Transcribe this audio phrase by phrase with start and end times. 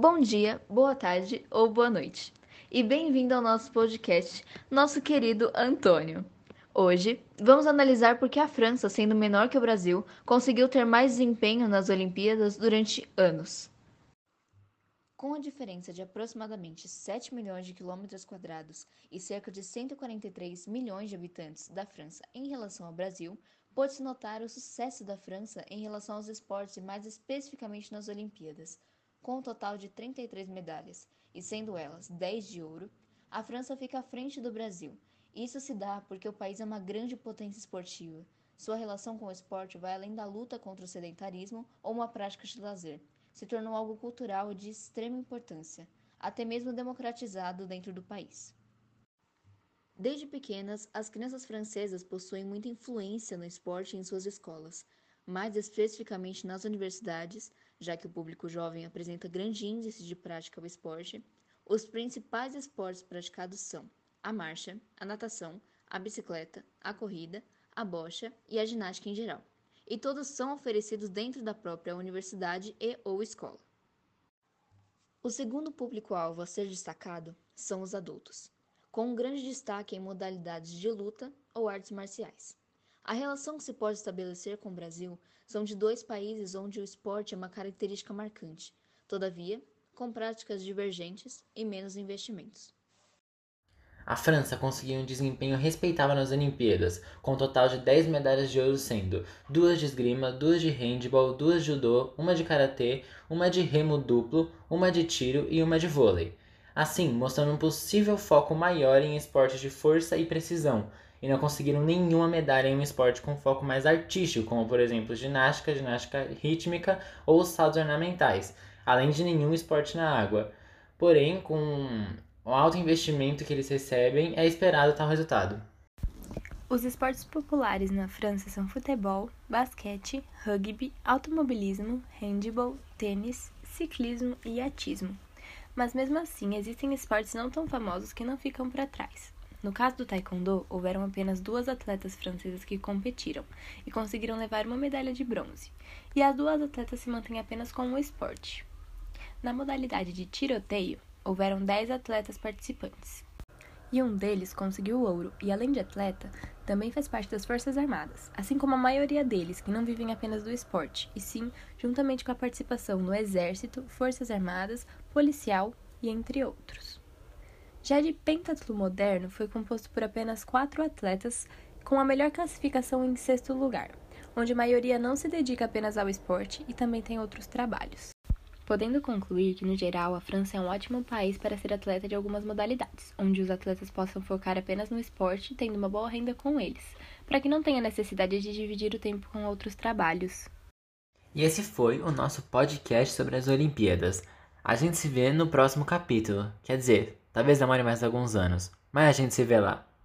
[0.00, 2.32] Bom dia, boa tarde ou boa noite.
[2.70, 6.24] E bem-vindo ao nosso podcast, nosso querido Antônio.
[6.72, 11.16] Hoje, vamos analisar por que a França, sendo menor que o Brasil, conseguiu ter mais
[11.16, 13.68] desempenho nas Olimpíadas durante anos.
[15.16, 21.10] Com a diferença de aproximadamente 7 milhões de quilômetros quadrados e cerca de 143 milhões
[21.10, 23.36] de habitantes da França em relação ao Brasil,
[23.74, 28.78] pode-se notar o sucesso da França em relação aos esportes e mais especificamente nas Olimpíadas.
[29.22, 32.90] Com um total de 33 medalhas, e sendo elas 10 de ouro,
[33.30, 34.98] a França fica à frente do Brasil.
[35.34, 38.26] Isso se dá porque o país é uma grande potência esportiva.
[38.56, 42.46] Sua relação com o esporte vai além da luta contra o sedentarismo ou uma prática
[42.46, 43.00] de lazer.
[43.32, 48.52] Se tornou algo cultural de extrema importância, até mesmo democratizado dentro do país.
[49.96, 54.84] Desde pequenas, as crianças francesas possuem muita influência no esporte em suas escolas,
[55.28, 60.66] mais especificamente nas universidades, já que o público jovem apresenta grande índice de prática ao
[60.66, 61.22] esporte,
[61.66, 63.90] os principais esportes praticados são
[64.22, 67.44] a marcha, a natação, a bicicleta, a corrida,
[67.76, 69.44] a bocha e a ginástica em geral.
[69.86, 73.60] E todos são oferecidos dentro da própria universidade e ou escola.
[75.22, 78.50] O segundo público-alvo a ser destacado são os adultos,
[78.90, 82.57] com um grande destaque em modalidades de luta ou artes marciais.
[83.08, 86.84] A relação que se pode estabelecer com o Brasil são de dois países onde o
[86.84, 88.70] esporte é uma característica marcante,
[89.08, 89.62] todavia,
[89.94, 92.70] com práticas divergentes e menos investimentos.
[94.04, 98.60] A França conseguiu um desempenho respeitável nas Olimpíadas, com um total de 10 medalhas de
[98.60, 103.48] ouro sendo duas de esgrima, duas de handball, duas de judô, uma de karatê, uma
[103.48, 106.36] de remo duplo, uma de tiro e uma de vôlei.
[106.74, 111.82] Assim, mostrando um possível foco maior em esportes de força e precisão, e não conseguiram
[111.82, 117.00] nenhuma medalha em um esporte com foco mais artístico, como por exemplo ginástica, ginástica rítmica
[117.26, 118.54] ou saltos ornamentais,
[118.86, 120.52] além de nenhum esporte na água.
[120.96, 122.06] Porém, com
[122.44, 125.60] o alto investimento que eles recebem, é esperado tal resultado.
[126.70, 135.16] Os esportes populares na França são futebol, basquete, rugby, automobilismo, handball, tênis, ciclismo e atismo.
[135.74, 139.32] Mas mesmo assim, existem esportes não tão famosos que não ficam para trás.
[139.62, 143.44] No caso do taekwondo, houveram apenas duas atletas francesas que competiram
[143.84, 145.72] e conseguiram levar uma medalha de bronze,
[146.14, 148.64] e as duas atletas se mantêm apenas com o esporte.
[149.42, 153.24] Na modalidade de tiroteio, houveram 10 atletas participantes.
[153.90, 156.30] E um deles conseguiu ouro, e além de atleta,
[156.66, 160.44] também faz parte das Forças Armadas, assim como a maioria deles que não vivem apenas
[160.44, 166.44] do esporte, e sim juntamente com a participação no Exército, Forças Armadas, Policial e entre
[166.44, 166.97] outros.
[167.82, 171.46] Já de pentatlo moderno, foi composto por apenas quatro atletas
[171.84, 173.90] com a melhor classificação em sexto lugar,
[174.36, 178.10] onde a maioria não se dedica apenas ao esporte e também tem outros trabalhos.
[178.66, 182.14] Podendo concluir que, no geral, a França é um ótimo país para ser atleta de
[182.14, 186.60] algumas modalidades, onde os atletas possam focar apenas no esporte, tendo uma boa renda com
[186.60, 186.84] eles,
[187.24, 190.46] para que não tenha necessidade de dividir o tempo com outros trabalhos.
[191.34, 194.22] E esse foi o nosso podcast sobre as Olimpíadas.
[194.62, 199.08] A gente se vê no próximo capítulo, quer dizer, Talvez demore mais alguns anos, mas
[199.08, 199.87] a gente se vê lá.